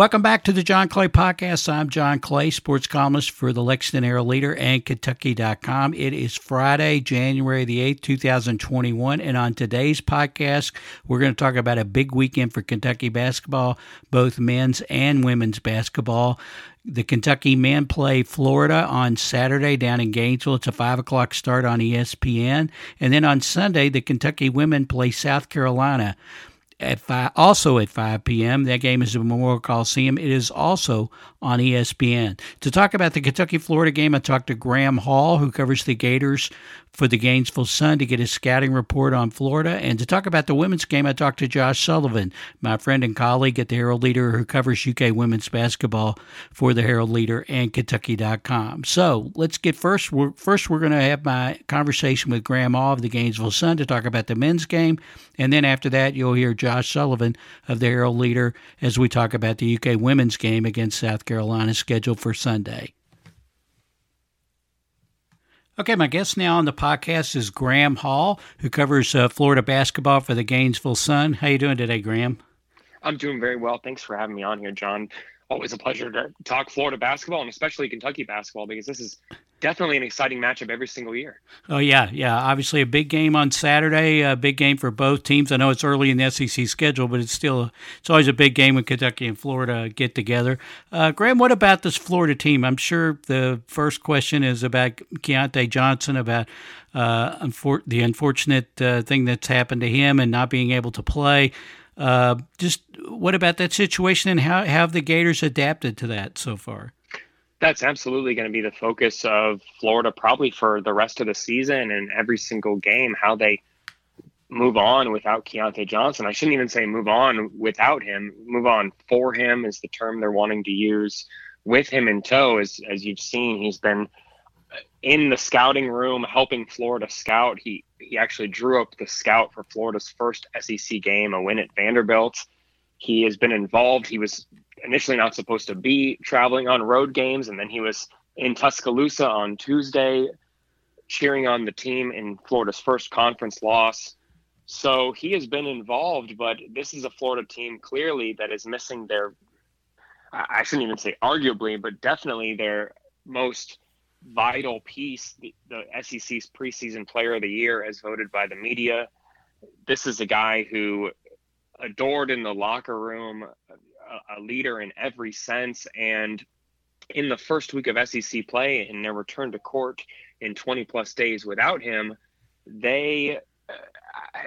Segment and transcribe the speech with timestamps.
[0.00, 1.70] Welcome back to the John Clay Podcast.
[1.70, 5.92] I'm John Clay, sports columnist for the Lexington Herald Leader and Kentucky.com.
[5.92, 9.20] It is Friday, January the 8th, 2021.
[9.20, 10.72] And on today's podcast,
[11.06, 13.78] we're going to talk about a big weekend for Kentucky basketball,
[14.10, 16.40] both men's and women's basketball.
[16.82, 20.54] The Kentucky men play Florida on Saturday down in Gainesville.
[20.54, 22.70] It's a 5 o'clock start on ESPN.
[23.00, 26.16] And then on Sunday, the Kentucky women play South Carolina
[26.80, 28.64] at five, also at 5 p.m.
[28.64, 30.18] That game is at Memorial Coliseum.
[30.18, 31.10] It is also
[31.42, 32.40] on ESPN.
[32.60, 35.94] To talk about the Kentucky Florida game, I talked to Graham Hall, who covers the
[35.94, 36.50] Gators
[36.92, 39.70] for the Gainesville Sun to get his scouting report on Florida.
[39.70, 43.14] And to talk about the women's game, I talked to Josh Sullivan, my friend and
[43.14, 46.18] colleague at the Herald Leader who covers UK women's basketball
[46.52, 48.84] for the Herald Leader and Kentucky.com.
[48.84, 50.12] So let's get first.
[50.12, 53.86] We're, first, we're going to have my conversation with Graham of the Gainesville Sun to
[53.86, 54.98] talk about the men's game.
[55.38, 57.36] And then after that, you'll hear Josh Sullivan
[57.68, 61.74] of the Herald Leader as we talk about the UK women's game against South Carolina
[61.74, 62.94] scheduled for Sunday.
[65.80, 70.20] Okay, my guest now on the podcast is Graham Hall, who covers uh, Florida basketball
[70.20, 71.32] for the Gainesville Sun.
[71.32, 72.36] How you doing today, Graham?
[73.02, 73.80] I'm doing very well.
[73.82, 75.08] Thanks for having me on here, John.
[75.48, 79.16] Always a pleasure to talk Florida basketball and especially Kentucky basketball because this is
[79.60, 81.40] definitely an exciting matchup every single year.
[81.68, 82.36] Oh yeah, yeah.
[82.36, 84.22] Obviously, a big game on Saturday.
[84.22, 85.52] A big game for both teams.
[85.52, 88.54] I know it's early in the SEC schedule, but it's still it's always a big
[88.54, 90.58] game when Kentucky and Florida get together.
[90.90, 92.64] Uh, Graham, what about this Florida team?
[92.64, 96.48] I'm sure the first question is about Keyontae Johnson, about
[96.94, 101.02] uh, unfor- the unfortunate uh, thing that's happened to him and not being able to
[101.02, 101.52] play.
[101.96, 106.56] Uh, just what about that situation and how have the Gators adapted to that so
[106.56, 106.92] far?
[107.60, 111.34] That's absolutely going to be the focus of Florida probably for the rest of the
[111.34, 113.62] season and every single game, how they
[114.48, 116.26] move on without Keyontae Johnson.
[116.26, 118.34] I shouldn't even say move on without him.
[118.46, 121.26] Move on for him is the term they're wanting to use.
[121.64, 124.08] With him in tow, as as you've seen, he's been
[125.02, 127.58] in the scouting room helping Florida scout.
[127.62, 131.74] He he actually drew up the scout for Florida's first SEC game, a win at
[131.76, 132.38] Vanderbilt.
[132.96, 134.06] He has been involved.
[134.06, 134.46] He was
[134.84, 139.28] initially not supposed to be traveling on road games, and then he was in Tuscaloosa
[139.28, 140.28] on Tuesday,
[141.08, 144.14] cheering on the team in Florida's first conference loss.
[144.66, 149.06] So he has been involved, but this is a Florida team clearly that is missing
[149.08, 149.34] their,
[150.32, 152.92] I shouldn't even say arguably, but definitely their
[153.26, 153.78] most
[154.24, 159.08] vital piece, the, the SEC's preseason player of the year, as voted by the media.
[159.86, 161.10] This is a guy who
[161.80, 163.46] adored in the locker room,
[164.36, 165.86] a, leader in every sense.
[165.96, 166.44] And
[167.10, 170.02] in the first week of SEC play and their return to court
[170.40, 172.16] in 20 plus days without him,
[172.66, 173.38] they
[173.68, 173.72] uh,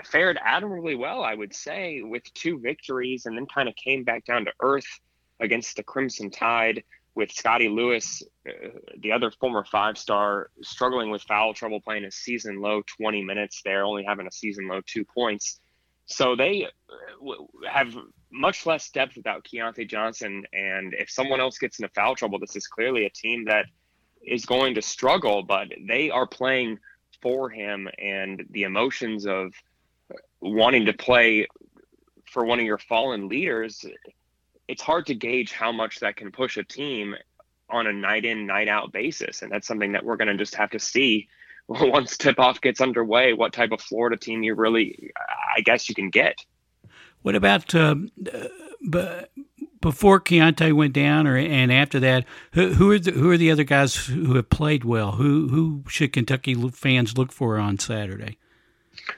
[0.06, 4.26] fared admirably well, I would say, with two victories and then kind of came back
[4.26, 5.00] down to earth
[5.40, 6.84] against the Crimson Tide
[7.16, 8.70] with Scottie Lewis, uh,
[9.00, 13.62] the other former five star, struggling with foul trouble, playing a season low 20 minutes
[13.64, 15.60] there, only having a season low two points.
[16.06, 17.96] So they uh, have
[18.34, 20.44] much less depth without Keyontae Johnson.
[20.52, 23.68] And if someone else gets into foul trouble, this is clearly a team that
[24.26, 26.80] is going to struggle, but they are playing
[27.22, 27.88] for him.
[28.00, 29.54] And the emotions of
[30.42, 31.48] wanting to play
[32.26, 33.86] for one of your fallen leaders,
[34.68, 37.16] it's hard to gauge how much that can push a team
[37.70, 39.44] on a night in, night out basis.
[39.44, 41.28] And that's something that we're going to just have to see
[41.68, 45.12] once tip off gets underway, what type of Florida team you really,
[45.56, 46.44] I guess, you can get.
[47.24, 48.48] What about um, uh,
[48.90, 49.44] b-
[49.82, 52.26] before Keyontae went down, or and after that?
[52.52, 55.14] Who, who, are the who are the other guys who have played well?
[55.14, 58.38] Who who should Kentucky fans look for on Saturday?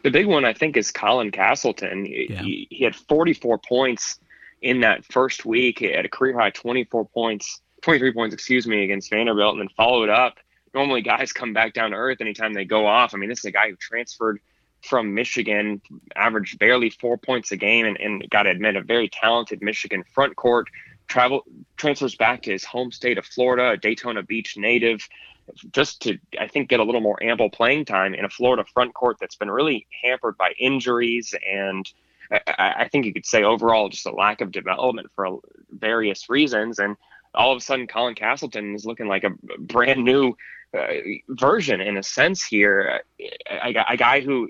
[0.03, 2.05] The big one, I think, is Colin Castleton.
[2.05, 2.41] Yeah.
[2.41, 4.19] He, he had 44 points
[4.61, 5.79] in that first week.
[5.79, 9.69] He had a career high 24 points, 23 points, excuse me, against Vanderbilt, and then
[9.75, 10.37] followed up.
[10.73, 13.13] Normally, guys come back down to earth anytime they go off.
[13.13, 14.39] I mean, this is a guy who transferred
[14.85, 15.81] from Michigan,
[16.15, 20.03] averaged barely four points a game, and, and got to admit, a very talented Michigan
[20.13, 20.67] front court.
[21.07, 21.43] Travel
[21.77, 25.07] transfers back to his home state of Florida, a Daytona Beach native,
[25.71, 28.93] just to I think get a little more ample playing time in a Florida front
[28.95, 31.87] court that's been really hampered by injuries and
[32.31, 35.39] I, think you could say overall just a lack of development for
[35.69, 36.79] various reasons.
[36.79, 36.95] And
[37.33, 40.35] all of a sudden, Colin Castleton is looking like a brand new
[40.73, 40.87] uh,
[41.29, 43.01] version in a sense here.
[43.49, 44.49] A, a guy who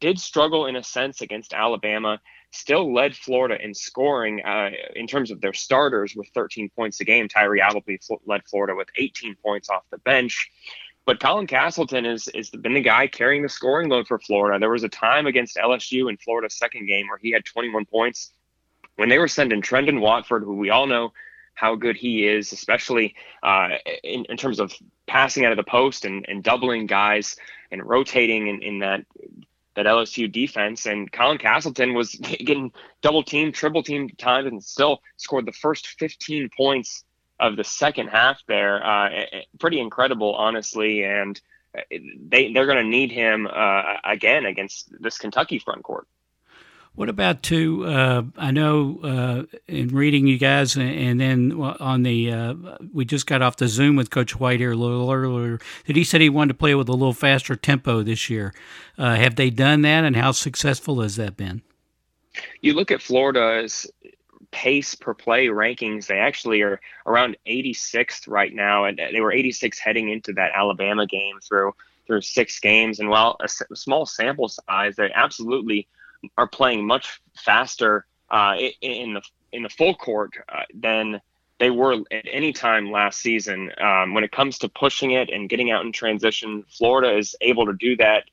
[0.00, 2.20] did struggle in a sense against Alabama,
[2.50, 7.04] still led Florida in scoring uh, in terms of their starters with 13 points a
[7.04, 7.28] game.
[7.28, 10.50] Tyree Appleby led Florida with 18 points off the bench.
[11.04, 14.60] But Colin Castleton is is been the guy carrying the scoring load for Florida.
[14.60, 18.32] There was a time against LSU in Florida's second game where he had 21 points
[18.96, 21.12] when they were sending Trendon Watford, who we all know
[21.54, 23.70] how good he is, especially uh,
[24.04, 24.72] in, in, terms of
[25.06, 27.36] passing out of the post and, and doubling guys
[27.70, 29.04] and rotating in, in that
[29.74, 30.86] that LSU defense.
[30.86, 35.86] And Colin Castleton was getting double team, triple team times, and still scored the first
[35.98, 37.04] 15 points
[37.40, 38.84] of the second half there.
[38.84, 39.26] Uh,
[39.58, 41.04] pretty incredible, honestly.
[41.04, 41.40] And
[42.20, 46.06] they they're going to need him uh, again against this Kentucky front court.
[46.94, 47.86] What about too?
[47.86, 52.54] Uh, I know uh, in reading you guys, and then on the uh,
[52.92, 55.58] we just got off the Zoom with Coach White here a little earlier.
[55.86, 58.52] That he said he wanted to play with a little faster tempo this year.
[58.98, 61.62] Uh, have they done that, and how successful has that been?
[62.60, 63.90] You look at Florida's
[64.50, 66.06] pace per play rankings.
[66.06, 71.06] They actually are around 86th right now, and they were 86 heading into that Alabama
[71.06, 71.72] game through
[72.06, 73.00] through six games.
[73.00, 75.88] And while a small sample size, they absolutely
[76.36, 79.22] are playing much faster uh, in the
[79.52, 81.20] in the full court uh, than
[81.58, 83.70] they were at any time last season.
[83.80, 87.66] Um, when it comes to pushing it and getting out in transition, Florida is able
[87.66, 88.24] to do that.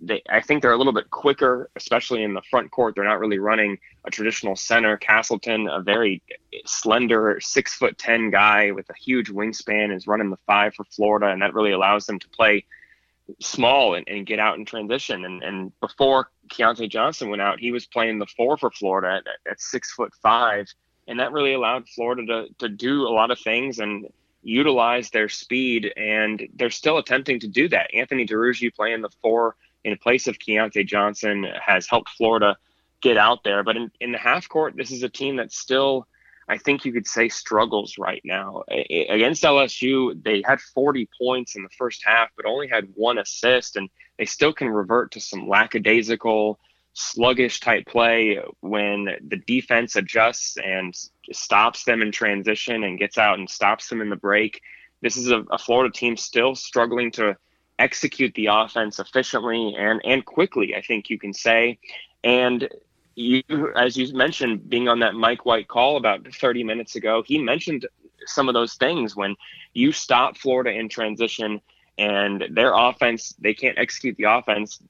[0.00, 2.94] They, I think they're a little bit quicker, especially in the front court.
[2.94, 4.96] They're not really running a traditional center.
[4.96, 6.22] Castleton, a very
[6.64, 11.26] slender, six foot ten guy with a huge wingspan, is running the five for Florida,
[11.26, 12.64] and that really allows them to play
[13.40, 15.24] small and, and get out in transition.
[15.24, 19.50] And, and before Keyontae Johnson went out, he was playing the four for Florida at,
[19.50, 20.66] at six foot five.
[21.06, 24.06] And that really allowed Florida to, to do a lot of things and
[24.42, 25.92] utilize their speed.
[25.96, 27.94] And they're still attempting to do that.
[27.94, 32.56] Anthony Duruji playing the four in place of Keyontae Johnson has helped Florida
[33.02, 33.62] get out there.
[33.62, 36.06] But in, in the half court, this is a team that's still
[36.48, 38.64] I think you could say struggles right now.
[38.68, 43.76] Against LSU, they had 40 points in the first half, but only had one assist,
[43.76, 43.88] and
[44.18, 46.58] they still can revert to some lackadaisical,
[46.92, 50.94] sluggish type play when the defense adjusts and
[51.32, 54.60] stops them in transition and gets out and stops them in the break.
[55.02, 57.36] This is a, a Florida team still struggling to
[57.78, 60.74] execute the offense efficiently and and quickly.
[60.76, 61.78] I think you can say,
[62.22, 62.68] and
[63.14, 63.42] you,
[63.76, 67.86] as you mentioned, being on that Mike White call about 30 minutes ago, he mentioned
[68.26, 69.36] some of those things when
[69.72, 71.60] you stop Florida in transition
[71.98, 74.80] and their offense, they can't execute the offense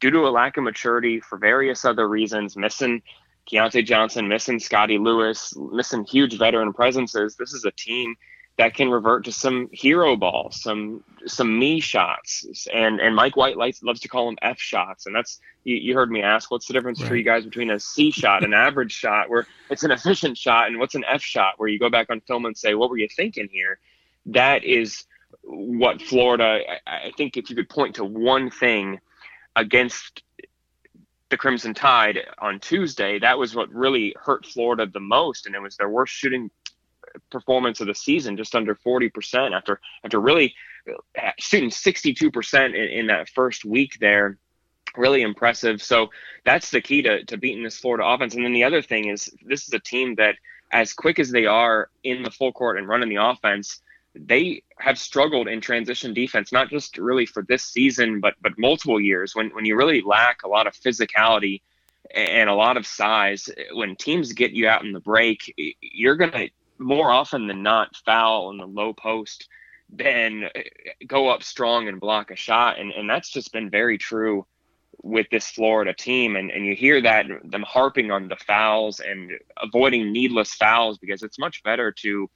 [0.00, 3.02] due to a lack of maturity for various other reasons, missing
[3.50, 7.36] Keyontae Johnson, missing Scottie Lewis, missing huge veteran presences.
[7.36, 8.14] This is a team
[8.58, 13.56] that can revert to some hero ball, some some me shots, and and Mike White
[13.56, 16.66] likes loves to call them F shots, and that's you, you heard me ask, what's
[16.66, 17.08] the difference right.
[17.08, 20.68] for you guys between a C shot, an average shot, where it's an efficient shot,
[20.68, 22.98] and what's an F shot, where you go back on film and say, what were
[22.98, 23.78] you thinking here?
[24.26, 25.04] That is
[25.42, 26.60] what Florida.
[26.86, 29.00] I, I think if you could point to one thing
[29.54, 30.22] against
[31.28, 35.60] the Crimson Tide on Tuesday, that was what really hurt Florida the most, and it
[35.60, 36.50] was their worst shooting
[37.30, 40.54] performance of the season, just under 40% after after really
[40.88, 44.38] uh, shooting 62% in, in that first week there.
[44.96, 45.82] Really impressive.
[45.82, 46.08] So
[46.44, 48.34] that's the key to, to beating this Florida offense.
[48.34, 50.36] And then the other thing is this is a team that,
[50.72, 53.80] as quick as they are in the full court and running the offense,
[54.18, 59.00] they have struggled in transition defense, not just really for this season, but but multiple
[59.00, 59.34] years.
[59.34, 61.60] When when you really lack a lot of physicality
[62.14, 66.48] and a lot of size, when teams get you out in the break, you're gonna
[66.78, 69.48] more often than not foul in the low post
[69.90, 70.60] than uh,
[71.06, 72.78] go up strong and block a shot.
[72.78, 74.46] And, and that's just been very true
[75.02, 76.36] with this Florida team.
[76.36, 81.22] And, and you hear that them harping on the fouls and avoiding needless fouls because
[81.22, 82.30] it's much better to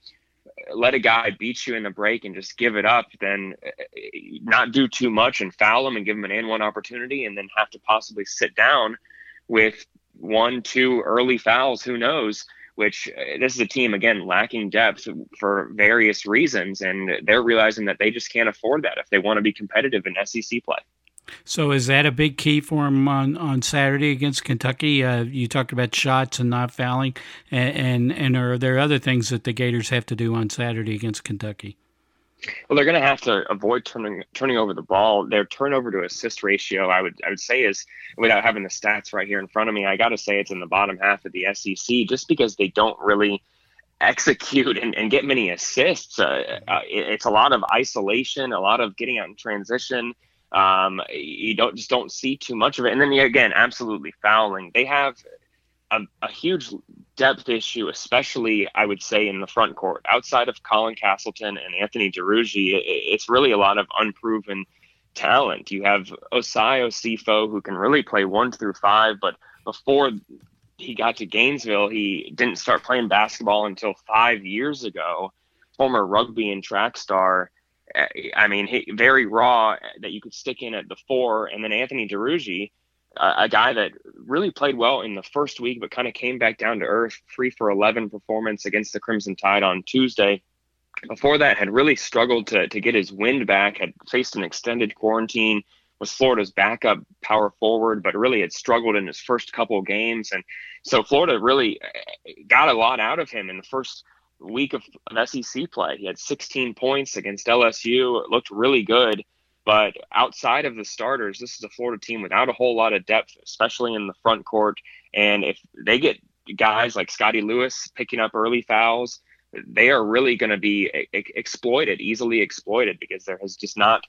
[0.46, 3.54] uh, let a guy beat you in the break and just give it up than
[3.66, 3.70] uh,
[4.42, 7.36] not do too much and foul him and give him an and one opportunity and
[7.36, 8.96] then have to possibly sit down
[9.48, 9.84] with
[10.18, 11.82] one, two early fouls.
[11.82, 12.44] Who knows?
[12.80, 15.06] Which uh, this is a team again lacking depth
[15.38, 19.36] for various reasons, and they're realizing that they just can't afford that if they want
[19.36, 20.78] to be competitive in SEC play.
[21.44, 25.04] So is that a big key for them on, on Saturday against Kentucky?
[25.04, 27.14] Uh, you talked about shots and not fouling,
[27.50, 30.94] and, and and are there other things that the Gators have to do on Saturday
[30.94, 31.76] against Kentucky?
[32.68, 35.26] Well, they're going to have to avoid turning turning over the ball.
[35.26, 39.12] Their turnover to assist ratio, I would I would say, is without having the stats
[39.12, 41.24] right here in front of me, I got to say it's in the bottom half
[41.24, 43.42] of the SEC, just because they don't really
[44.00, 46.18] execute and, and get many assists.
[46.18, 50.14] Uh, uh, it, it's a lot of isolation, a lot of getting out in transition.
[50.52, 54.72] Um, you don't just don't see too much of it, and then again, absolutely fouling.
[54.74, 55.16] They have
[55.92, 56.72] a, a, huge
[57.20, 60.06] depth issue, especially I would say in the front court.
[60.10, 64.64] Outside of Colin Castleton and Anthony Duruji, it, it's really a lot of unproven
[65.14, 65.70] talent.
[65.70, 69.36] You have Osayi Osifo, who can really play one through five, but
[69.66, 70.12] before
[70.78, 75.34] he got to Gainesville, he didn't start playing basketball until five years ago.
[75.76, 77.50] Former rugby and track star.
[77.94, 81.48] Eh, I mean, he, very raw that you could stick in at the four.
[81.48, 82.70] And then Anthony Duruji,
[83.16, 86.58] a guy that really played well in the first week, but kind of came back
[86.58, 90.42] down to earth, three for 11 performance against the Crimson Tide on Tuesday.
[91.08, 94.94] Before that, had really struggled to, to get his wind back, had faced an extended
[94.94, 95.62] quarantine,
[95.98, 100.32] was Florida's backup power forward, but really had struggled in his first couple games.
[100.32, 100.42] And
[100.82, 104.04] so Florida really uh, got a lot out of him in the first
[104.40, 105.96] week of, of SEC play.
[105.98, 108.24] He had 16 points against LSU.
[108.24, 109.22] It looked really good.
[109.70, 113.06] But outside of the starters, this is a Florida team without a whole lot of
[113.06, 114.80] depth, especially in the front court.
[115.14, 116.16] And if they get
[116.56, 119.20] guys like Scottie Lewis picking up early fouls,
[119.64, 124.02] they are really going to be exploited, easily exploited, because there has just not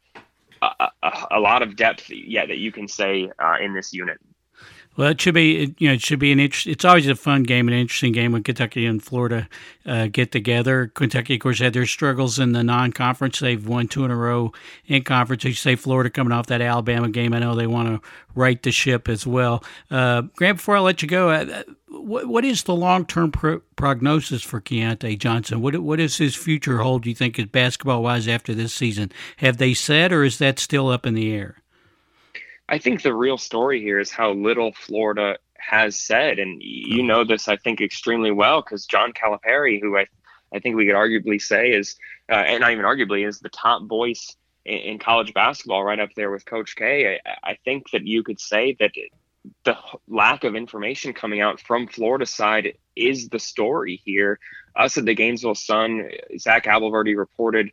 [0.64, 4.18] a, a, a lot of depth yet that you can say uh, in this unit.
[4.98, 6.68] Well, it should be you know it should be an interest.
[6.68, 9.48] It's always a fun game, an interesting game when Kentucky and Florida
[9.86, 10.92] uh, get together.
[10.94, 13.40] Kentucky, of course, had their struggles in the non-conference.
[13.40, 14.52] They've won two in a row
[14.86, 15.46] in conference.
[15.46, 17.34] You say Florida coming off that Alabama game.
[17.34, 19.64] I know they want to right the ship as well.
[19.90, 24.44] Uh, Grant, before I let you go, uh, what, what is the long-term pro- prognosis
[24.44, 25.62] for Keyontae Johnson?
[25.62, 27.04] What what does his future hold?
[27.04, 29.12] Do you think, is basketball-wise after this season?
[29.38, 31.61] Have they said, or is that still up in the air?
[32.72, 37.26] I think the real story here is how little Florida has said, and you know
[37.26, 40.06] this, I think, extremely well because John Calipari, who I,
[40.54, 41.98] I think we could arguably say is,
[42.32, 46.12] uh, and not even arguably, is the top voice in, in, college basketball, right up
[46.16, 47.20] there with Coach K.
[47.26, 48.92] I, I think that you could say that
[49.66, 49.76] the
[50.08, 54.40] lack of information coming out from Florida side is the story here.
[54.78, 56.10] Us at the Gainesville Sun,
[56.40, 57.72] Zach Abolverdi reported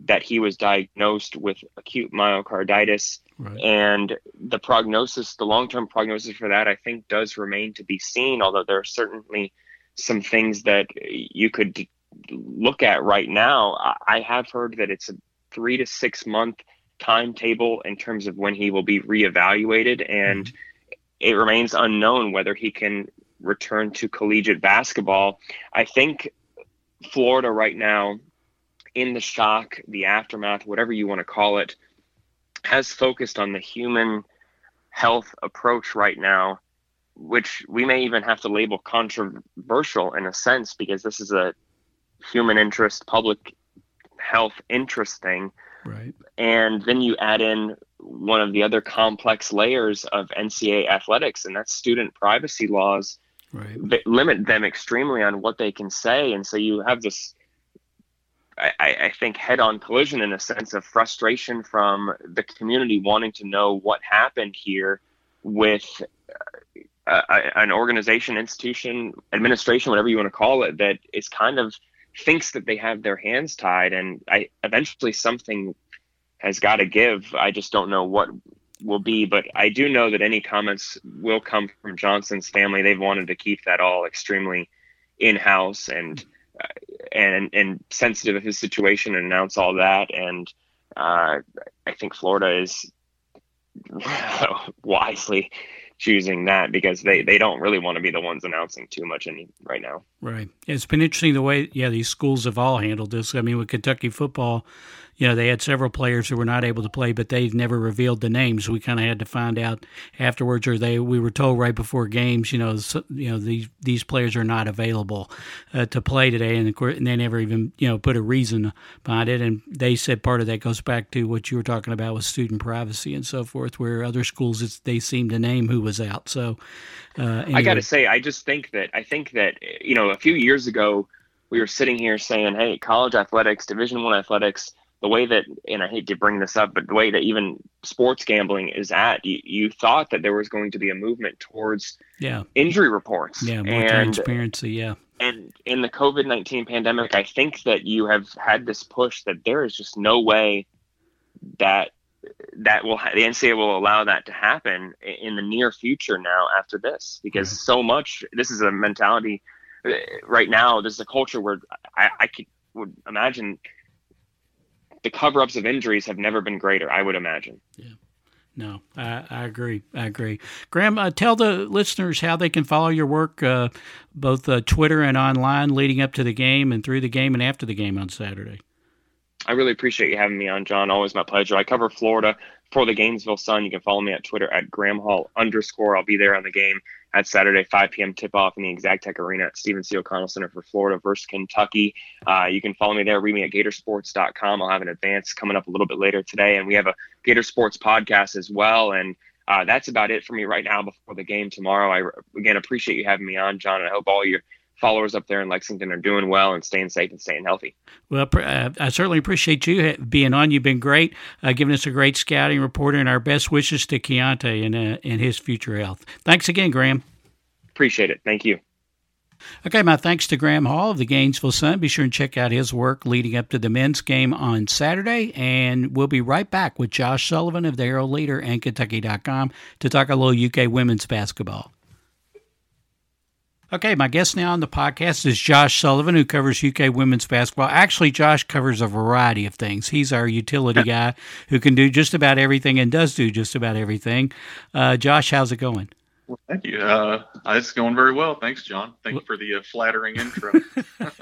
[0.00, 3.20] that he was diagnosed with acute myocarditis.
[3.38, 3.60] Right.
[3.60, 7.98] And the prognosis, the long term prognosis for that, I think does remain to be
[7.98, 9.52] seen, although there are certainly
[9.96, 11.86] some things that you could
[12.30, 13.96] look at right now.
[14.06, 15.14] I have heard that it's a
[15.50, 16.56] three to six month
[16.98, 20.04] timetable in terms of when he will be reevaluated.
[20.08, 20.94] And mm-hmm.
[21.20, 23.08] it remains unknown whether he can
[23.40, 25.40] return to collegiate basketball.
[25.72, 26.30] I think
[27.10, 28.18] Florida right now
[28.94, 31.76] in the shock, the aftermath, whatever you want to call it,
[32.64, 34.24] has focused on the human
[34.90, 36.60] health approach right now,
[37.16, 41.54] which we may even have to label controversial in a sense because this is a
[42.32, 43.54] human interest, public
[44.18, 45.50] health interest thing.
[45.84, 46.14] Right.
[46.38, 51.56] And then you add in one of the other complex layers of NCAA athletics, and
[51.56, 53.18] that's student privacy laws
[53.52, 53.76] right.
[53.90, 56.32] that limit them extremely on what they can say.
[56.32, 57.34] And so you have this
[58.56, 63.32] I, I, think head on collision in a sense of frustration from the community wanting
[63.32, 65.00] to know what happened here
[65.42, 65.84] with
[67.06, 67.22] uh,
[67.56, 71.74] an organization, institution, administration, whatever you want to call it, that is kind of
[72.18, 73.92] thinks that they have their hands tied.
[73.92, 75.74] And I eventually something
[76.38, 77.34] has got to give.
[77.34, 78.28] I just don't know what
[78.82, 82.82] will be, but I do know that any comments will come from Johnson's family.
[82.82, 84.68] They've wanted to keep that all extremely
[85.18, 86.24] in house and
[87.14, 90.12] and and sensitive of his situation and announce all that.
[90.12, 90.52] And
[90.96, 91.38] uh,
[91.86, 92.90] I think Florida is
[94.84, 95.50] wisely
[95.98, 99.26] choosing that because they, they don't really want to be the ones announcing too much
[99.26, 100.02] any right now.
[100.20, 100.48] Right.
[100.66, 103.34] It's been interesting the way yeah these schools have all handled this.
[103.34, 104.66] I mean with Kentucky football,
[105.16, 107.78] you know, they had several players who were not able to play, but they've never
[107.78, 108.68] revealed the names.
[108.68, 109.86] We kind of had to find out
[110.18, 113.68] afterwards, or they we were told right before games, you know, so, you know these
[113.80, 115.30] these players are not available
[115.72, 118.22] uh, to play today, and of course, and they never even you know put a
[118.22, 118.72] reason
[119.04, 119.40] behind it.
[119.40, 122.24] And they said part of that goes back to what you were talking about with
[122.24, 126.00] student privacy and so forth, where other schools it's, they seem to name who was
[126.00, 126.28] out.
[126.28, 126.58] So
[127.18, 127.54] uh, anyway.
[127.54, 130.34] I got to say, I just think that I think that you know a few
[130.34, 131.06] years ago
[131.50, 134.72] we were sitting here saying, "Hey, college athletics, Division One athletics."
[135.04, 137.62] The way that, and I hate to bring this up, but the way that even
[137.82, 141.38] sports gambling is at, you, you thought that there was going to be a movement
[141.40, 144.94] towards yeah injury reports, yeah, more and, transparency, yeah.
[145.20, 149.44] And in the COVID nineteen pandemic, I think that you have had this push that
[149.44, 150.66] there is just no way
[151.58, 151.90] that
[152.60, 156.78] that will the NCAA will allow that to happen in the near future now after
[156.78, 157.74] this because yeah.
[157.74, 159.42] so much this is a mentality
[159.84, 159.90] uh,
[160.26, 160.80] right now.
[160.80, 161.58] This is a culture where
[161.94, 163.58] I, I could would imagine
[165.04, 167.60] the cover ups of injuries have never been greater, I would imagine.
[167.76, 167.92] Yeah.
[168.56, 169.82] No, I, I agree.
[169.94, 170.40] I agree.
[170.70, 173.68] Graham, uh, tell the listeners how they can follow your work, uh,
[174.14, 177.42] both uh, Twitter and online, leading up to the game and through the game and
[177.42, 178.60] after the game on Saturday.
[179.46, 180.90] I really appreciate you having me on, John.
[180.90, 181.56] Always my pleasure.
[181.56, 182.36] I cover Florida
[182.70, 183.64] for the Gainesville Sun.
[183.64, 185.96] You can follow me at Twitter at Graham Hall underscore.
[185.96, 186.80] I'll be there on the game
[187.14, 188.12] That's Saturday, 5 p.m.
[188.12, 189.96] tip off in the Exactech Arena at Stephen C.
[189.96, 191.94] O'Connell Center for Florida versus Kentucky.
[192.26, 193.20] Uh, you can follow me there.
[193.20, 194.60] Read me at Gatorsports.com.
[194.60, 196.94] I'll have an advance coming up a little bit later today, and we have a
[197.24, 198.92] Gator Sports podcast as well.
[198.92, 199.14] And
[199.46, 201.92] uh, that's about it for me right now before the game tomorrow.
[201.92, 204.40] I again appreciate you having me on, John, and I hope all your
[204.80, 207.74] followers up there in Lexington are doing well and staying safe and staying healthy.
[208.10, 210.50] Well, uh, I certainly appreciate you being on.
[210.50, 213.98] You've been great, uh, giving us a great scouting report, and our best wishes to
[213.98, 216.04] Keyontae in, uh, in his future health.
[216.24, 217.02] Thanks again, Graham.
[217.70, 218.20] Appreciate it.
[218.24, 218.60] Thank you.
[219.66, 221.78] Okay, my thanks to Graham Hall of the Gainesville Sun.
[221.78, 225.32] Be sure and check out his work leading up to the men's game on Saturday.
[225.34, 229.50] And we'll be right back with Josh Sullivan of the Herald Leader and Kentucky.com
[229.80, 231.72] to talk a little UK women's basketball.
[233.72, 237.68] Okay, my guest now on the podcast is Josh Sullivan, who covers UK women's basketball.
[237.68, 239.88] Actually, Josh covers a variety of things.
[239.88, 241.14] He's our utility guy
[241.48, 244.32] who can do just about everything and does do just about everything.
[244.74, 245.88] Uh, Josh, how's it going?
[246.26, 246.78] Well, thank you.
[246.78, 248.36] Uh, it's going very well.
[248.36, 248.94] Thanks, John.
[249.02, 250.52] Thank you for the uh, flattering intro.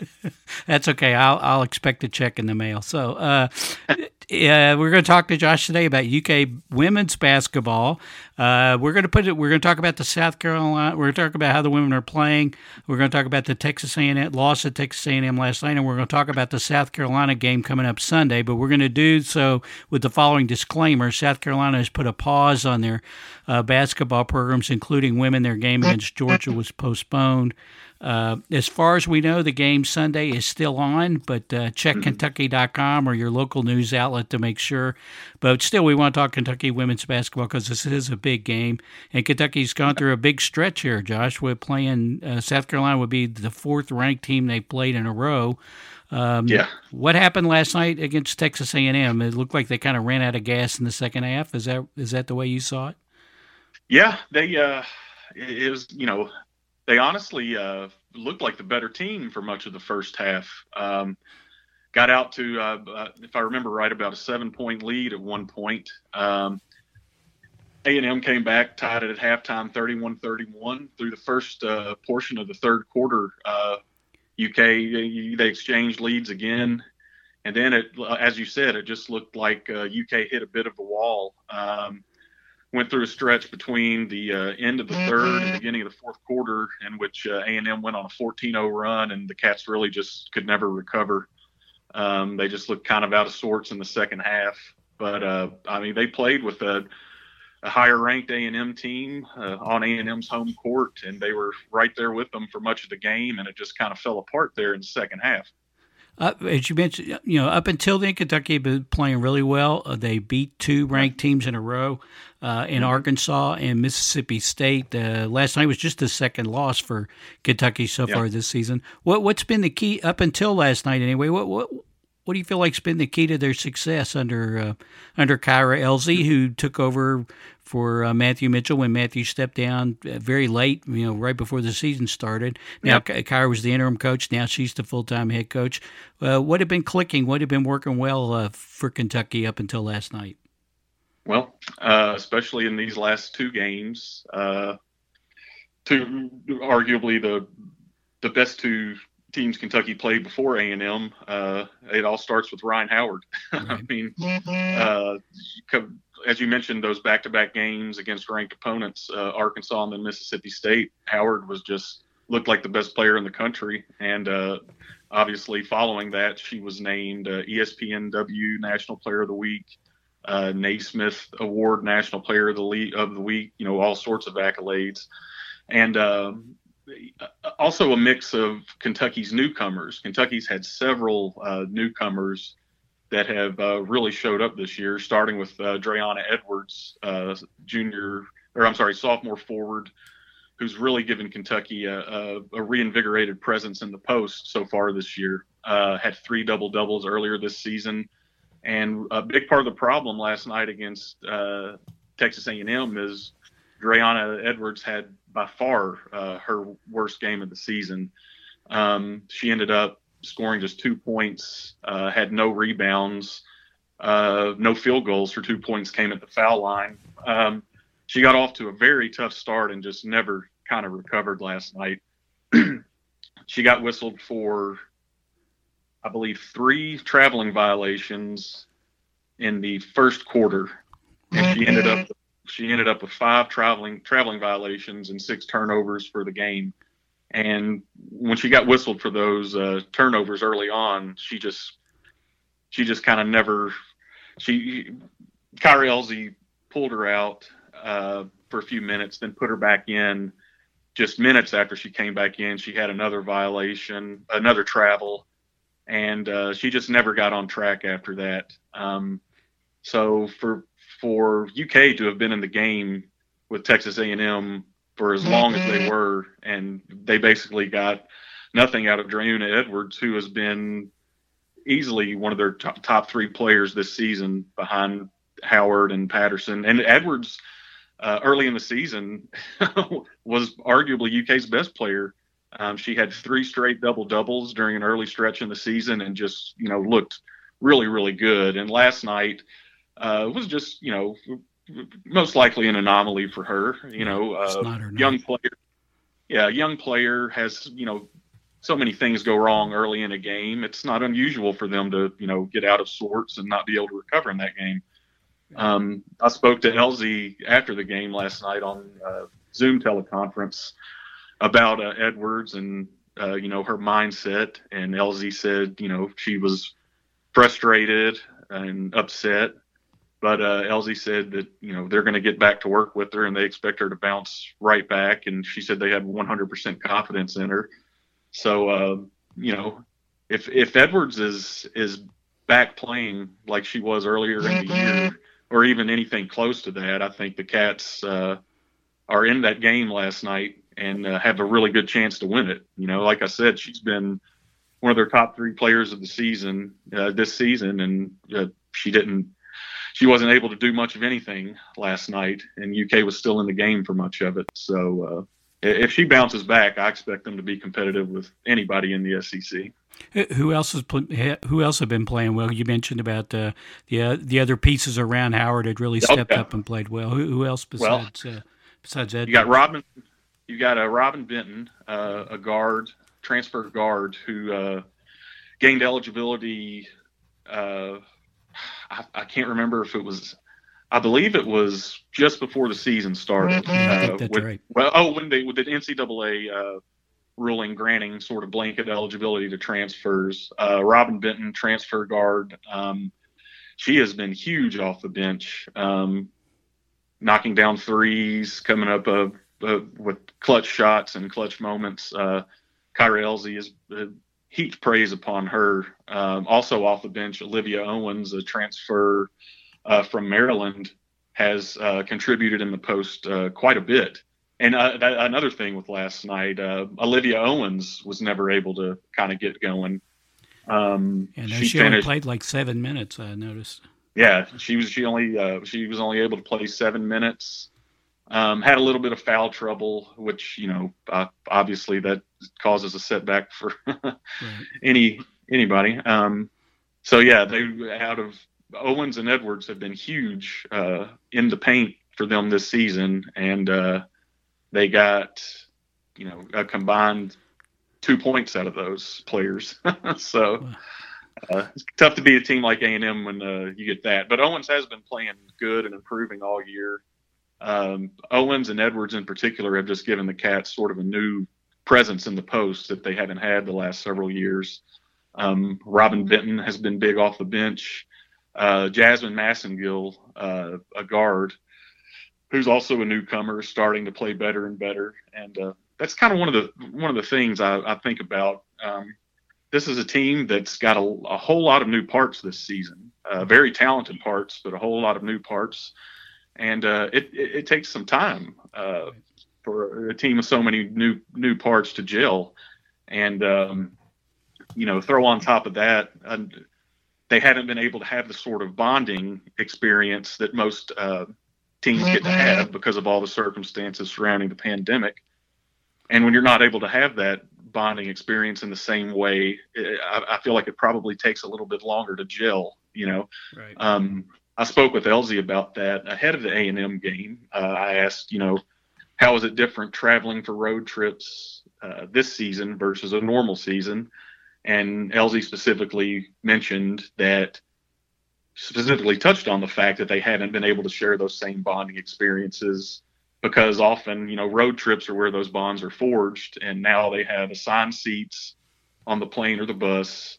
[0.66, 1.14] That's okay.
[1.14, 2.82] I'll I'll expect a check in the mail.
[2.82, 3.48] So, uh,
[3.88, 3.96] uh,
[4.30, 8.00] we're going to talk to Josh today about UK women's basketball.
[8.38, 9.36] Uh, we're going to put it.
[9.36, 10.96] We're going to talk about the South Carolina.
[10.96, 12.54] We're going to talk about how the women are playing.
[12.86, 15.86] We're going to talk about the Texas A&M loss at Texas A&M last night, and
[15.86, 18.42] we're going to talk about the South Carolina game coming up Sunday.
[18.42, 22.12] But we're going to do so with the following disclaimer: South Carolina has put a
[22.12, 23.02] pause on their
[23.46, 25.42] uh, basketball programs, including women.
[25.42, 27.54] Their game against Georgia was postponed.
[28.02, 31.94] Uh, as far as we know, the game Sunday is still on, but uh, check
[31.94, 32.02] mm-hmm.
[32.02, 34.96] Kentucky.com or your local news outlet to make sure.
[35.38, 38.80] But still, we want to talk Kentucky women's basketball because this is a big game.
[39.12, 41.40] And Kentucky's gone through a big stretch here, Josh.
[41.40, 45.12] We're playing uh, South Carolina, would be the fourth ranked team they played in a
[45.12, 45.56] row.
[46.10, 46.66] Um, yeah.
[46.90, 49.22] What happened last night against Texas A&M?
[49.22, 51.54] It looked like they kind of ran out of gas in the second half.
[51.54, 52.96] Is that is that the way you saw it?
[53.88, 54.56] Yeah, they.
[54.56, 54.82] Uh,
[55.36, 56.28] it was you know
[56.92, 60.46] they honestly uh, looked like the better team for much of the first half.
[60.76, 61.16] Um,
[61.92, 65.46] got out to, uh, uh, if I remember right, about a seven-point lead at one
[65.46, 65.88] point.
[66.12, 66.60] Um,
[67.86, 70.88] A&M came back, tied it at halftime, 31-31.
[70.98, 76.84] Through the first uh, portion of the third quarter, UK uh, they exchanged leads again,
[77.46, 77.86] and then it,
[78.20, 81.36] as you said, it just looked like UK uh, hit a bit of a wall.
[81.48, 82.04] Um,
[82.72, 85.08] went through a stretch between the uh, end of the mm-hmm.
[85.08, 88.72] third and beginning of the fourth quarter in which uh, A&M went on a 14-0
[88.72, 91.28] run, and the Cats really just could never recover.
[91.94, 94.56] Um, they just looked kind of out of sorts in the second half.
[94.98, 96.84] But uh, I mean, they played with a,
[97.62, 102.30] a higher-ranked A&M team uh, on A&M's home court, and they were right there with
[102.30, 104.80] them for much of the game, and it just kind of fell apart there in
[104.80, 105.50] the second half.
[106.18, 109.82] Uh, as you mentioned, you know, up until then, Kentucky had been playing really well.
[109.86, 112.00] Uh, they beat two ranked teams in a row
[112.42, 112.82] uh, in.
[112.82, 114.94] Arkansas and Mississippi State.
[114.94, 117.08] Uh, last night was just the second loss for
[117.42, 118.82] Kentucky so far this season.
[119.04, 121.28] What what's been the key up until last night anyway?
[121.28, 121.70] What what
[122.24, 124.74] what do you feel like's been the key to their success under uh,
[125.16, 127.26] under Kyra Elzy, who took over
[127.62, 131.60] for uh, Matthew Mitchell when Matthew stepped down uh, very late, you know, right before
[131.60, 132.58] the season started.
[132.82, 133.26] Now yep.
[133.26, 134.30] Kyra was the interim coach.
[134.30, 135.80] Now she's the full time head coach.
[136.20, 137.26] Uh, what had been clicking?
[137.26, 140.36] What had been working well uh, for Kentucky up until last night?
[141.26, 144.76] Well, uh, especially in these last two games, uh,
[145.84, 147.46] two arguably the
[148.22, 148.96] the best two
[149.32, 151.12] teams Kentucky played before A and M.
[151.26, 153.24] Uh, it all starts with Rhyne Howard.
[153.52, 154.14] I mean,
[154.46, 155.16] uh,
[156.26, 160.92] as you mentioned, those back-to-back games against ranked opponents, uh, Arkansas and then Mississippi State.
[161.06, 164.58] Howard was just looked like the best player in the country, and uh,
[165.10, 169.66] obviously following that, she was named ESPNW National Player of the Week
[170.24, 174.26] uh, Naismith Award, National Player of the, Le- of the Week, you know, all sorts
[174.26, 175.06] of accolades.
[175.68, 176.32] And uh,
[177.58, 180.00] also a mix of Kentucky's newcomers.
[180.00, 182.56] Kentucky's had several uh, newcomers
[183.10, 185.78] that have uh, really showed up this year, starting with uh,
[186.30, 187.34] Edwards, uh,
[187.66, 188.24] junior,
[188.54, 189.90] or I'm sorry, sophomore forward,
[190.58, 195.18] who's really given Kentucky a, a, a reinvigorated presence in the post so far this
[195.18, 195.44] year.
[195.64, 198.08] Uh, had three double doubles earlier this season
[198.64, 201.76] and a big part of the problem last night against uh,
[202.16, 203.32] Texas A&M is
[203.82, 208.10] Dre'Una Edwards had by far uh, her worst game of the season.
[208.70, 213.42] Um, she ended up scoring just two points, uh, had no rebounds,
[214.00, 215.32] uh, no field goals.
[215.32, 216.98] Her two points came at the foul line.
[217.26, 217.62] Um,
[218.06, 221.74] she got off to a very tough start and just never kind of recovered last
[221.76, 222.00] night.
[223.46, 224.78] she got whistled for
[226.04, 228.66] I believe, three traveling violations
[229.38, 230.70] in the first quarter,
[231.30, 232.08] and she ended up
[232.46, 236.72] she ended up with five traveling traveling violations and six turnovers for the game.
[237.30, 241.78] And when she got whistled for those uh, turnovers early on, she just
[242.70, 243.72] she just kind of never
[244.38, 244.90] she
[245.56, 246.34] Kyra Elzy
[246.70, 247.48] pulled her out
[247.82, 250.32] uh, for a few minutes, then put her back in.
[250.94, 255.26] Just minutes after she came back in, she had another violation, another travel,
[255.86, 258.52] and uh, she just never got on track after that.
[258.74, 259.20] Um,
[259.80, 260.66] so for
[261.02, 263.02] for UK to have been in the game
[263.50, 268.06] with Texas A&M for as long as they were, and they basically got
[268.54, 270.92] nothing out of Dre'Una Edwards, who has been
[271.66, 275.08] easily one of their top, top three players this season behind
[275.42, 276.64] Howard and Patterson.
[276.64, 277.36] And Edwards,
[277.98, 279.26] uh, early in the season,
[280.24, 282.14] was arguably UK's best player.
[282.60, 286.14] Um, she had three straight double doubles during an early stretch in the season and
[286.14, 287.22] just, you know, looked
[287.60, 288.56] really, really good.
[288.56, 289.42] And last night,
[289.96, 291.16] uh, was just you know
[292.04, 293.76] most likely an anomaly for her.
[293.90, 295.52] You know, uh, young player.
[296.28, 298.08] Yeah, young player has you know
[298.60, 300.64] so many things go wrong early in a game.
[300.64, 303.76] It's not unusual for them to you know get out of sorts and not be
[303.76, 304.82] able to recover in that game.
[305.56, 310.72] Um, I spoke to Elzy after the game last night on uh, Zoom teleconference
[311.40, 312.88] about uh, Edwards and
[313.20, 316.74] uh, you know her mindset, and Elzy said you know she was
[317.32, 318.18] frustrated
[318.50, 319.52] and upset
[320.22, 323.12] but uh, Elzy said that you know they're going to get back to work with
[323.12, 325.26] her and they expect her to bounce right back.
[325.26, 327.68] And she said they had 100% confidence in her.
[328.30, 328.96] So uh,
[329.36, 329.84] you know,
[330.30, 332.02] if if Edwards is is
[332.46, 337.02] back playing like she was earlier in the year, or even anything close to that,
[337.02, 338.36] I think the Cats uh,
[339.08, 342.48] are in that game last night and uh, have a really good chance to win
[342.48, 342.64] it.
[342.76, 344.20] You know, like I said, she's been
[344.78, 348.92] one of their top three players of the season uh, this season, and uh, she
[348.92, 349.28] didn't
[349.92, 353.46] she wasn't able to do much of anything last night, and UK was still in
[353.46, 354.46] the game for much of it.
[354.54, 355.22] So uh,
[355.62, 359.72] if she bounces back, I expect them to be competitive with anybody in the SEC.
[360.34, 360.84] Who else has
[361.46, 362.52] who else have been playing well?
[362.52, 363.52] You mentioned about uh,
[363.88, 366.40] the uh, the other pieces around Howard had really stepped okay.
[366.40, 367.10] up and played well.
[367.10, 368.40] Who, who else besides well, uh,
[368.82, 369.28] besides Ed?
[369.28, 369.84] You got Robyn.
[370.48, 374.82] You got a uh, Robyn Benton, uh, a guard, transfer guard who uh,
[375.60, 376.88] gained eligibility
[378.92, 380.36] I, I, can't remember if it was.
[380.90, 383.64] I believe it was just before the season started.
[383.64, 384.14] Mm-hmm.
[384.14, 384.60] Uh, with, right.
[384.68, 386.80] Well, oh, when they with the NCAA uh,
[387.36, 390.52] ruling granting sort of blanket eligibility to transfers.
[390.58, 392.58] Uh, Robyn Benton, transfer guard.
[392.70, 393.10] Um,
[393.76, 396.28] she has been huge off the bench, um,
[397.20, 399.28] knocking down threes, coming up uh,
[399.62, 402.12] uh, with clutch shots and clutch moments.
[402.12, 402.42] Uh,
[402.98, 404.06] Kyra is uh,
[404.52, 405.86] heaped praise upon her.
[406.08, 409.30] Um, also off the bench, Olivia Owens, a transfer
[409.86, 410.92] uh, from Maryland,
[411.32, 414.22] has uh, contributed in the post uh, quite a bit.
[414.60, 418.98] And uh, that, another thing with last night, uh, Olivia Owens was never able to
[419.16, 420.02] kind of get going.
[420.68, 423.18] Um, and she, she finished, only played like seven minutes.
[423.18, 423.80] I noticed.
[424.14, 424.90] Yeah, she was.
[424.90, 425.38] She only.
[425.38, 427.70] Uh, she was only able to play seven minutes.
[428.32, 432.22] Um, had a little bit of foul trouble, which you know, uh, obviously that
[432.62, 434.16] causes a setback for right.
[434.82, 435.20] any
[435.52, 435.98] anybody.
[435.98, 436.48] Um,
[437.02, 437.68] so yeah, they
[438.00, 438.34] out of
[438.74, 443.68] Owens and Edwards have been huge uh, in the paint for them this season, and
[443.68, 444.00] uh,
[444.72, 445.44] they got
[446.16, 447.36] you know a combined
[448.00, 449.78] two points out of those players.
[450.16, 450.68] so.
[451.50, 454.28] Uh, it's tough to be a team like A&M when uh, you get that.
[454.28, 457.02] But Owens has been playing good and improving all year.
[457.62, 461.46] Um, Owens and Edwards in particular have just given the Cats sort of a new
[461.84, 464.82] presence in the post that they haven't had the last several years.
[465.34, 468.06] Um, Robyn Benton has been big off the bench.
[468.54, 471.54] Uh, Jazmine Massengill, uh, a guard,
[472.50, 475.14] who's also a newcomer, starting to play better and better.
[475.32, 478.20] And uh, that's kind of one of the one of the things I, I think
[478.20, 478.64] about.
[478.82, 479.14] Um,
[479.70, 483.10] this is a team that's got a, a, whole lot of new parts this season,
[483.24, 485.92] uh, very talented parts, but a whole lot of new parts
[486.56, 489.10] and uh, it, it, it takes some time uh,
[489.62, 492.54] for a team of so many new new parts to gel,
[493.08, 493.92] and um,
[494.74, 496.38] you know, throw on top of that, uh,
[497.28, 501.24] they haven't been able to have the sort of bonding experience that most uh,
[501.80, 502.38] teams get to mm-hmm.
[502.38, 505.22] have because of all the circumstances surrounding the pandemic.
[506.10, 510.22] And when you're not able to have that bonding experience in the same way, I,
[510.28, 512.76] I feel like it probably takes a little bit longer to gel.
[512.94, 513.74] You know, right.
[513.78, 517.38] um, I spoke with Elzy about that ahead of the A and M game.
[517.52, 518.58] Uh, I asked, you know,
[519.16, 524.10] how is it different traveling for road trips uh, this season versus a normal season?
[524.64, 527.60] And Elzy specifically mentioned that
[528.54, 531.96] specifically touched on the fact that they hadn't been able to share those same bonding
[531.96, 533.02] experiences
[533.40, 537.24] because often, you know, road trips are where those bonds are forged, and now they
[537.24, 538.54] have assigned seats
[539.06, 540.38] on the plane or the bus,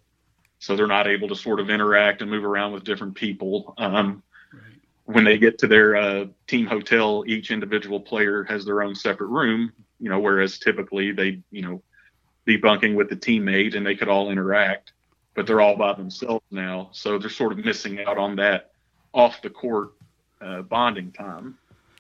[0.64, 3.74] so they're not able to sort of interact and move around with different people.
[3.78, 4.24] Um,
[4.54, 4.62] right.
[5.04, 9.28] When they get to their uh, team hotel, each individual player has their own separate
[9.28, 11.84] room, you know, whereas typically they, you know,
[12.46, 14.94] be bunking with the teammate and they could all interact,
[15.34, 18.72] but they're all by themselves now, so they're sort of missing out on that
[19.12, 19.90] off the court
[20.40, 21.58] uh, bonding time.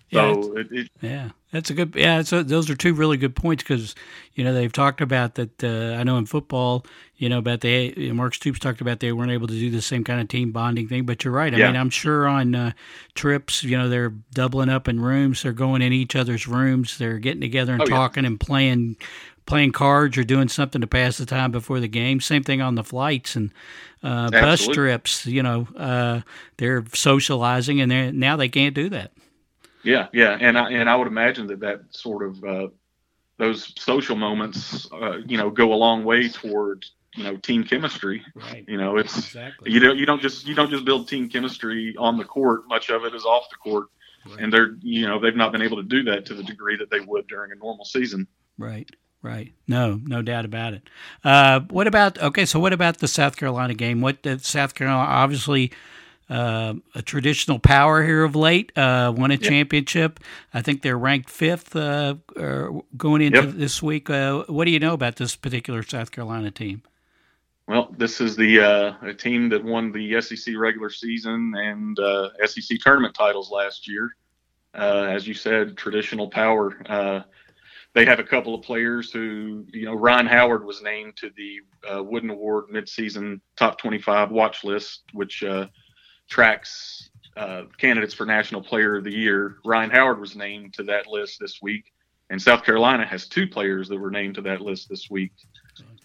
[0.09, 1.95] Yeah, it, it, yeah, that's a good.
[1.95, 3.95] Yeah, a, those are two really good points because
[4.35, 5.63] you know they've talked about that.
[5.63, 6.85] Uh, I know in football,
[7.17, 10.03] you know about the Mark Stoops talked about they weren't able to do the same
[10.03, 11.05] kind of team bonding thing.
[11.05, 11.53] But you're right.
[11.53, 11.67] I yeah.
[11.67, 12.71] mean, I'm sure on uh,
[13.15, 15.41] trips, you know, they're doubling up in rooms.
[15.41, 16.97] They're going in each other's rooms.
[16.99, 18.29] They're getting together and oh, talking yeah.
[18.29, 18.97] and playing
[19.45, 22.21] playing cards or doing something to pass the time before the game.
[22.21, 23.51] Same thing on the flights and
[24.01, 25.25] uh, bus trips.
[25.25, 26.21] You know, uh,
[26.57, 29.11] they're socializing, and they now they can't do that.
[29.83, 32.67] Yeah, yeah, and I and I would imagine that that sort of uh,
[33.37, 38.23] those social moments, uh, you know, go a long way toward you know team chemistry.
[38.35, 38.65] Right.
[38.67, 39.71] You know, it's exactly.
[39.71, 42.67] you don't you don't just you don't just build team chemistry on the court.
[42.67, 43.87] Much of it is off the court,
[44.29, 44.39] right.
[44.39, 46.89] and they're you know they've not been able to do that to the degree that
[46.89, 48.27] they would during a normal season.
[48.57, 48.89] Right.
[49.21, 49.53] Right.
[49.69, 50.89] No, no doubt about it.
[51.23, 52.45] Uh, what about okay?
[52.45, 54.01] So, what about the South Carolina game?
[54.01, 55.71] What the South Carolina obviously
[56.29, 58.71] uh, a traditional power here of late.
[58.77, 59.43] Uh, won a yep.
[59.43, 60.19] championship.
[60.53, 62.15] I think they're ranked fifth uh,
[62.97, 63.53] going into yep.
[63.55, 64.09] this week.
[64.09, 66.83] Uh, what do you know about this particular South Carolina team?
[67.67, 72.29] Well, this is the uh, a team that won the SEC regular season and uh,
[72.45, 74.15] SEC tournament titles last year.
[74.73, 77.25] as you said, traditional power
[77.93, 81.59] they have a couple of players who, you know, Rhyne Howard was named to the
[81.87, 85.67] uh, Wooden Award midseason top 25 watch list, which uh,
[86.33, 89.57] tracks uh, candidates for National Player of the Year.
[89.63, 91.93] Rhyne Howard was named to that list this week,
[92.31, 95.31] and South Carolina has two players that were named to that list this week.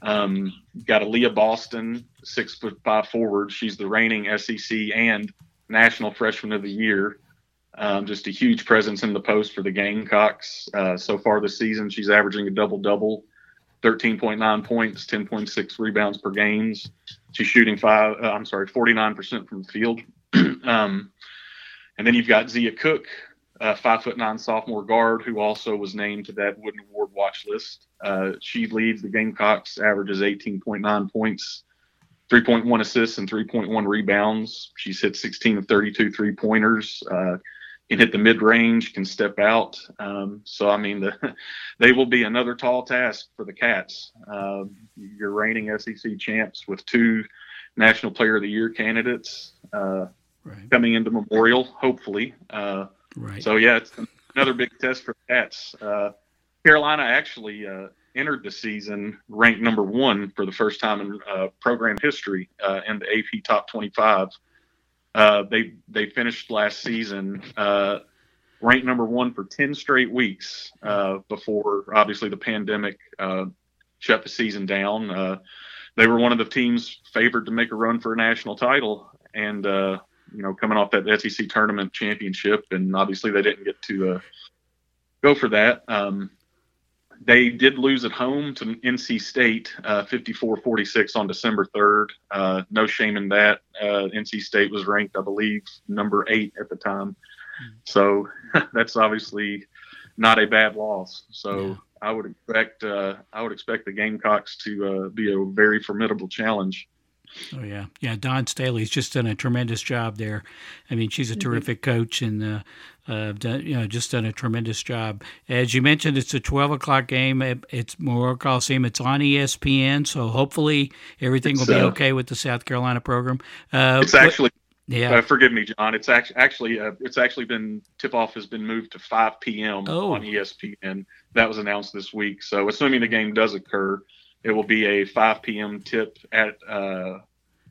[0.03, 0.53] Um,
[0.85, 3.51] got Aliyah Boston, six foot five forward.
[3.51, 5.33] She's the reigning SEC and
[5.71, 7.21] National Freshman of the Year.
[7.79, 10.69] Um, just a huge presence in the post for the Gamecocks.
[10.75, 13.25] Uh, so far this season, she's averaging a double double,
[13.83, 16.91] 13.9 points, 10.6 rebounds per games.
[17.33, 18.17] She's shooting five.
[18.23, 20.03] Uh, I'm sorry, 49% from the field.
[20.65, 21.13] um,
[21.97, 23.09] and then you've got Zia Cooke,
[23.61, 27.45] a five foot nine sophomore guard who also was named to that Wooden Award watch
[27.49, 27.87] list.
[28.03, 31.65] Uh, she leads the Gamecocks, averages 18.9 points,
[32.31, 34.73] 3.1 assists, and 3.1 rebounds.
[34.77, 37.03] She's hit 16 of 32 three pointers.
[37.11, 37.39] Uh,
[37.89, 39.79] can hit the mid range, can step out.
[39.99, 41.35] Um, so I mean, the,
[41.79, 44.13] they will be another tall task for the Cats.
[44.31, 44.65] Uh,
[44.97, 47.25] you're reigning SEC champs with two
[47.79, 50.07] National Player of the Year candidates uh,
[50.45, 50.71] right.
[50.71, 52.35] coming into Memorial, hopefully.
[52.51, 52.87] Uh,
[53.17, 53.43] right.
[53.43, 53.93] So yeah, it's
[54.35, 55.75] another big test for the Cats.
[55.81, 56.11] Uh,
[56.65, 61.49] Carolina actually uh, entered the season ranked number one for the first time in uh,
[61.61, 62.49] program history
[62.87, 64.29] in the AP Top 25.
[65.15, 67.99] Uh, they they finished last season uh,
[68.61, 73.47] ranked number one for ten straight weeks uh, before obviously the pandemic uh,
[73.99, 75.11] shut the season down.
[75.11, 75.39] Uh,
[75.99, 79.11] they were one of the teams favored to make a run for a national title,
[79.35, 84.21] and you know coming off that SEC tournament championship, and obviously they didn't get to
[85.23, 85.85] go for that.
[85.89, 86.31] Um,
[87.25, 92.07] they did lose at home to NC State, uh, 54-46 on December 3rd.
[92.31, 93.61] Uh, no shame in that.
[93.81, 97.17] Uh, NC State was ranked, I believe, number eight at the time.
[97.85, 98.29] So
[98.73, 99.67] that's obviously
[100.19, 101.23] not a bad loss.
[101.31, 101.75] So yeah.
[102.03, 106.29] I would expect uh, I would expect the Gamecocks to uh, be a very formidable
[106.29, 106.89] challenge.
[107.55, 108.17] Oh yeah, yeah.
[108.17, 110.45] Dawn Staley's just done a tremendous job there.
[110.91, 111.51] I mean, she's a mm-hmm.
[111.51, 112.61] terrific coach, and uh,
[113.07, 115.23] uh, done, you know, just done a tremendous job.
[115.49, 117.43] As you mentioned, it's a twelve o'clock game.
[117.71, 118.85] it's Memorial Coliseum.
[118.85, 123.01] It's on ESPN, so hopefully everything it's, will be uh, okay with the South Carolina
[123.01, 123.41] program.
[123.73, 124.51] Uh, it's actually.
[124.89, 125.17] Yeah.
[125.17, 125.95] Uh, forgive me, John.
[125.95, 129.85] It's actually actually uh, it's actually been tip off has been moved to 5 p.m.
[129.87, 130.13] Oh.
[130.13, 131.05] on ESPN.
[131.35, 132.43] That was announced this week.
[132.43, 134.03] So assuming the game does occur,
[134.43, 135.83] it will be a 5 p.m.
[135.83, 137.19] tip at uh,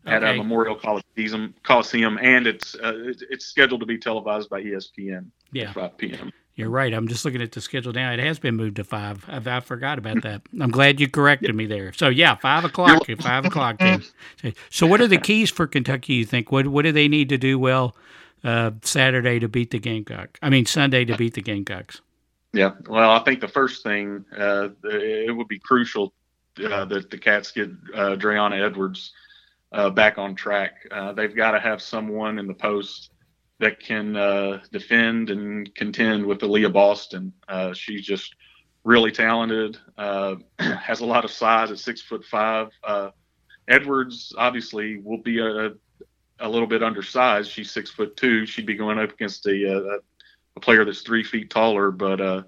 [0.06, 0.38] at okay.
[0.38, 2.94] Memorial Coliseum, Coliseum, and it's uh,
[3.32, 5.26] it's scheduled to be televised by ESPN.
[5.52, 6.32] Yeah, 5 p.m.
[6.58, 6.92] You're right.
[6.92, 8.12] I'm just looking at the schedule now.
[8.12, 9.24] It has been moved to five.
[9.30, 10.42] I, I forgot about that.
[10.60, 11.94] I'm glad you corrected me there.
[11.94, 13.06] So yeah, five o'clock.
[13.20, 13.80] five o'clock.
[14.72, 16.16] So what are the keys for Kentucky?
[16.16, 17.96] You think what what do they need to do well
[18.44, 20.40] uh, Saturday to beat the Gamecock?
[20.42, 22.02] I mean Sunday to beat the Gamecocks.
[22.54, 22.72] Yeah.
[22.90, 26.12] Well, I think the first thing uh, it would be crucial
[26.58, 29.12] uh, that the Cats get uh, Edwards
[29.74, 30.88] uh, back on track.
[30.90, 33.12] Uh, they've got to have someone in the post
[33.60, 37.34] that can uh, defend and contend with Aaliyah Boston.
[37.48, 38.36] Uh, she's just
[38.84, 42.70] really talented, uh, has a lot of size at six foot five.
[42.84, 43.10] Uh,
[43.68, 45.72] Edwards obviously will be a,
[46.40, 47.52] a little bit undersized.
[47.52, 48.46] She's six foot two.
[48.46, 50.00] She'd be going up against a,
[50.56, 52.46] a player that's three feet taller, but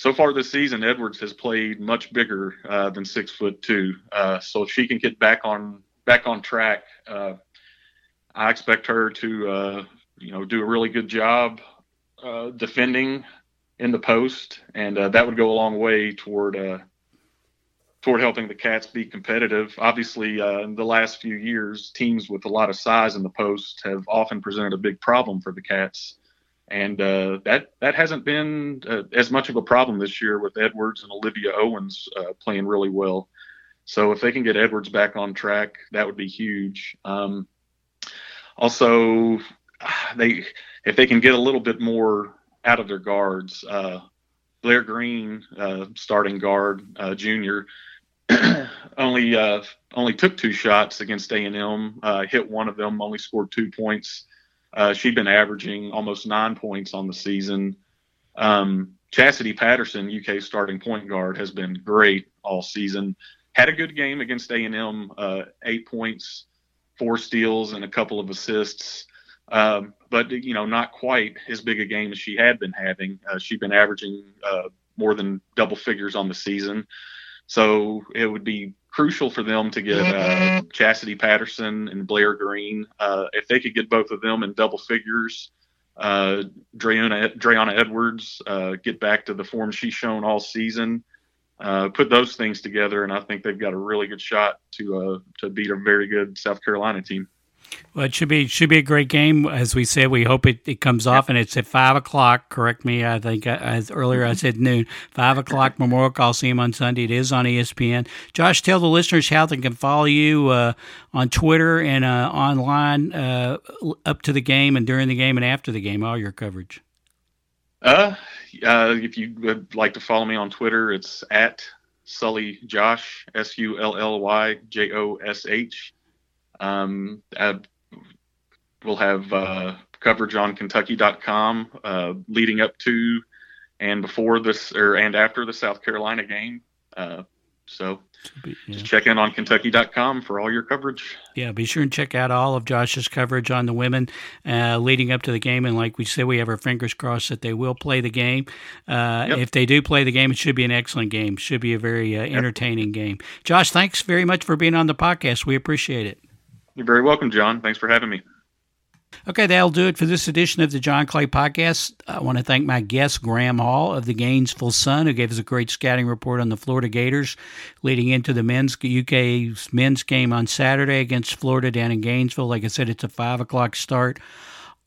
[0.00, 3.96] so far this season, Edwards has played much bigger uh, than six foot two.
[4.10, 7.34] Uh, so if she can get back on back on track, uh,
[8.34, 9.84] I expect her to uh,
[10.20, 11.60] you know do a really good job
[12.22, 13.24] uh, defending
[13.78, 16.82] in the post, and uh, that would go a long way toward
[18.02, 19.74] toward helping the Cats be competitive.
[19.78, 23.82] Obviously, in the last few years, teams with a lot of size in the post
[23.84, 26.16] have often presented a big problem for the Cats
[26.70, 30.56] and uh, that that hasn't been uh, as much of a problem this year with
[30.56, 33.28] Edwards and Olivia Owens uh, playing really well.
[33.84, 36.96] So if they can get Edwards back on track, that would be huge.
[37.04, 37.48] Um,
[38.56, 39.40] also,
[40.16, 40.44] they
[40.84, 44.00] if they can get a little bit more out of their guards, uh,
[44.62, 47.66] Blair Green, uh, starting guard, uh, junior.
[48.98, 49.36] only
[49.94, 53.70] only took two shots against A and M, hit one of them, only scored two
[53.72, 54.26] points
[54.72, 57.76] uh, she'd been averaging almost nine points on the season.
[58.36, 63.16] Um, Chastity Patterson, UK starting point guard, has been great all season.
[63.52, 66.44] Had a good game against A&M, uh, eight points,
[66.96, 69.06] four steals, and a couple of assists.
[69.50, 73.18] Um, but you know, not quite as big a game as she had been having.
[73.30, 76.86] Uh, she'd been averaging uh, more than double figures on the season.
[77.46, 82.86] So it would be crucial for them to get uh, Chastity Patterson and Blair Green.
[82.98, 85.50] Uh, if they could get both of them in double figures,
[85.96, 86.44] uh,
[86.76, 91.04] Dre'Una, Edwards uh, get back to the form she's shown all season.
[91.58, 95.22] Uh, put those things together, and I think they've got a really good shot to
[95.38, 97.28] to beat a very good South Carolina team.
[97.94, 99.46] Well, it should be should be a great game.
[99.46, 102.48] As we said, we hope it, it comes off, and it's at five o'clock.
[102.48, 103.04] Correct me.
[103.04, 104.86] I think uh, as earlier I said noon.
[105.10, 107.04] Five o'clock Memorial Coliseum on Sunday.
[107.04, 108.06] It is on ESPN.
[108.32, 110.74] Josh, tell the listeners how they can follow you uh,
[111.12, 113.58] on Twitter and uh, online uh,
[114.06, 116.04] up to the game and during the game and after the game.
[116.04, 116.80] All your coverage.
[117.82, 118.14] Uh,
[118.64, 121.64] uh, if you would like to follow me on Twitter, it's at
[122.04, 125.94] Sully Josh S U L L Y J O S H.
[126.60, 127.22] Um,
[128.84, 133.20] we'll have uh, coverage on Kentucky.com uh, leading up to
[133.80, 136.60] and before this or and after the South Carolina game.
[136.96, 137.22] Uh,
[137.66, 138.00] so
[138.44, 138.52] yeah.
[138.68, 141.16] just check in on Kentucky.com for all your coverage.
[141.36, 144.08] Yeah, be sure and check out all of Josh's coverage on the women
[144.44, 145.64] uh, leading up to the game.
[145.64, 148.46] And like we said, we have our fingers crossed that they will play the game.
[148.88, 149.38] Uh, yep.
[149.38, 151.36] If they do play the game, it should be an excellent game.
[151.36, 152.94] Should be a very uh, entertaining yep.
[152.94, 153.18] game.
[153.44, 155.46] Josh, thanks very much for being on the podcast.
[155.46, 156.18] We appreciate it.
[156.80, 157.60] You're very welcome, John.
[157.60, 158.22] Thanks for having me.
[159.28, 161.92] Okay, that'll do it for this edition of the John Clay Podcast.
[162.08, 165.36] I want to thank my guest, Graham Hall of the Gainesville Sun, who gave us
[165.36, 167.36] a great scouting report on the Florida Gators
[167.82, 172.48] leading into the men's UK's men's game on Saturday against Florida down in Gainesville.
[172.48, 174.18] Like I said, it's a 5 o'clock start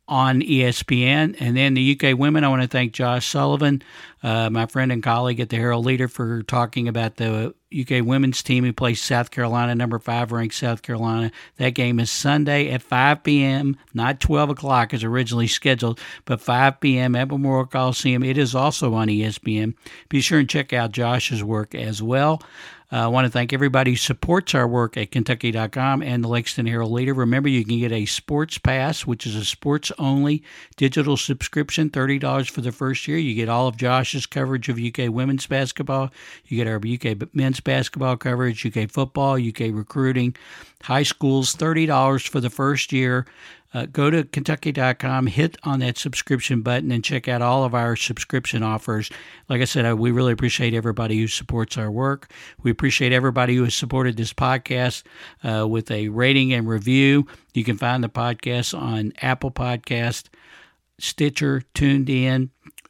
[0.07, 1.35] on ESPN.
[1.39, 3.81] And then the UK women, I want to thank Josh Sullivan,
[4.21, 8.43] uh, my friend and colleague at the Herald Leader, for talking about the UK women's
[8.43, 11.31] team who plays South Carolina, number five ranked South Carolina.
[11.57, 16.79] That game is Sunday at 5 p.m., not 12 o'clock as originally scheduled, but 5
[16.81, 17.15] p.m.
[17.15, 18.23] at Memorial Coliseum.
[18.23, 19.73] It is also on ESPN.
[20.09, 22.41] Be sure and check out Josh's work as well.
[22.93, 26.71] Uh, I want to thank everybody who supports our work at Kentucky.com and the Lexington
[26.71, 27.15] Herald Leader.
[27.15, 30.43] Remember, you can get a Sports Pass, which is a sports only
[30.77, 33.17] digital subscription, $30 for the first year.
[33.17, 36.12] You get all of Josh's coverage of UK women's basketball.
[36.45, 40.36] You get our UK men's basketball coverage, UK football, UK recruiting,
[40.84, 43.25] high schools, $30 for the first year.
[43.73, 47.95] Uh, go to Kentucky.com, hit on that subscription button, and check out all of our
[47.95, 49.10] subscription offers.
[49.50, 52.31] Like I said, we really appreciate everybody who supports our work.
[52.62, 55.04] We appreciate everybody who has supported this podcast
[55.43, 57.27] uh, with a rating and review.
[57.54, 60.25] You can find the podcast on Apple Podcast,
[61.00, 62.50] Stitcher, TuneIn,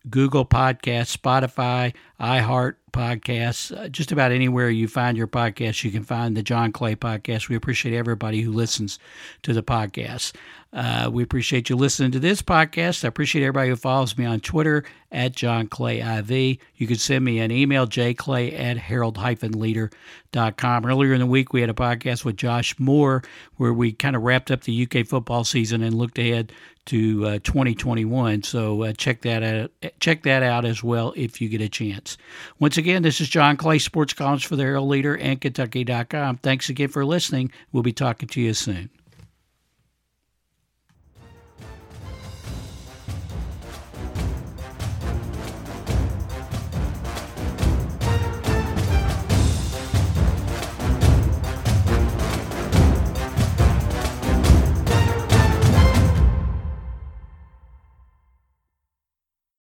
[0.10, 6.04] Google Podcast, Spotify, iHeart podcasts, uh, just about anywhere you find your podcast, you can
[6.04, 7.50] find the John Clay podcast.
[7.50, 9.00] We appreciate everybody who listens
[9.42, 10.34] to the podcast.
[10.74, 13.06] Uh, we appreciate you listening to this podcast.
[13.06, 16.58] I appreciate everybody who follows me on Twitter at John Clay IV.
[16.76, 20.86] You can send me an email, jclay at herald-leader.com.
[20.86, 23.22] Earlier in the week, we had a podcast with Josh Moore
[23.58, 26.52] where we kind of wrapped up the UK football season and looked ahead
[26.86, 28.42] to uh, 2021.
[28.42, 29.72] So uh, check that out.
[30.00, 32.18] Check that out as well if you get a chance.
[32.58, 36.38] Once again, this is John Clay, sports columnist for the Herald Leader and Kentucky.com.
[36.38, 37.52] Thanks again for listening.
[37.72, 38.90] We'll be talking to you soon.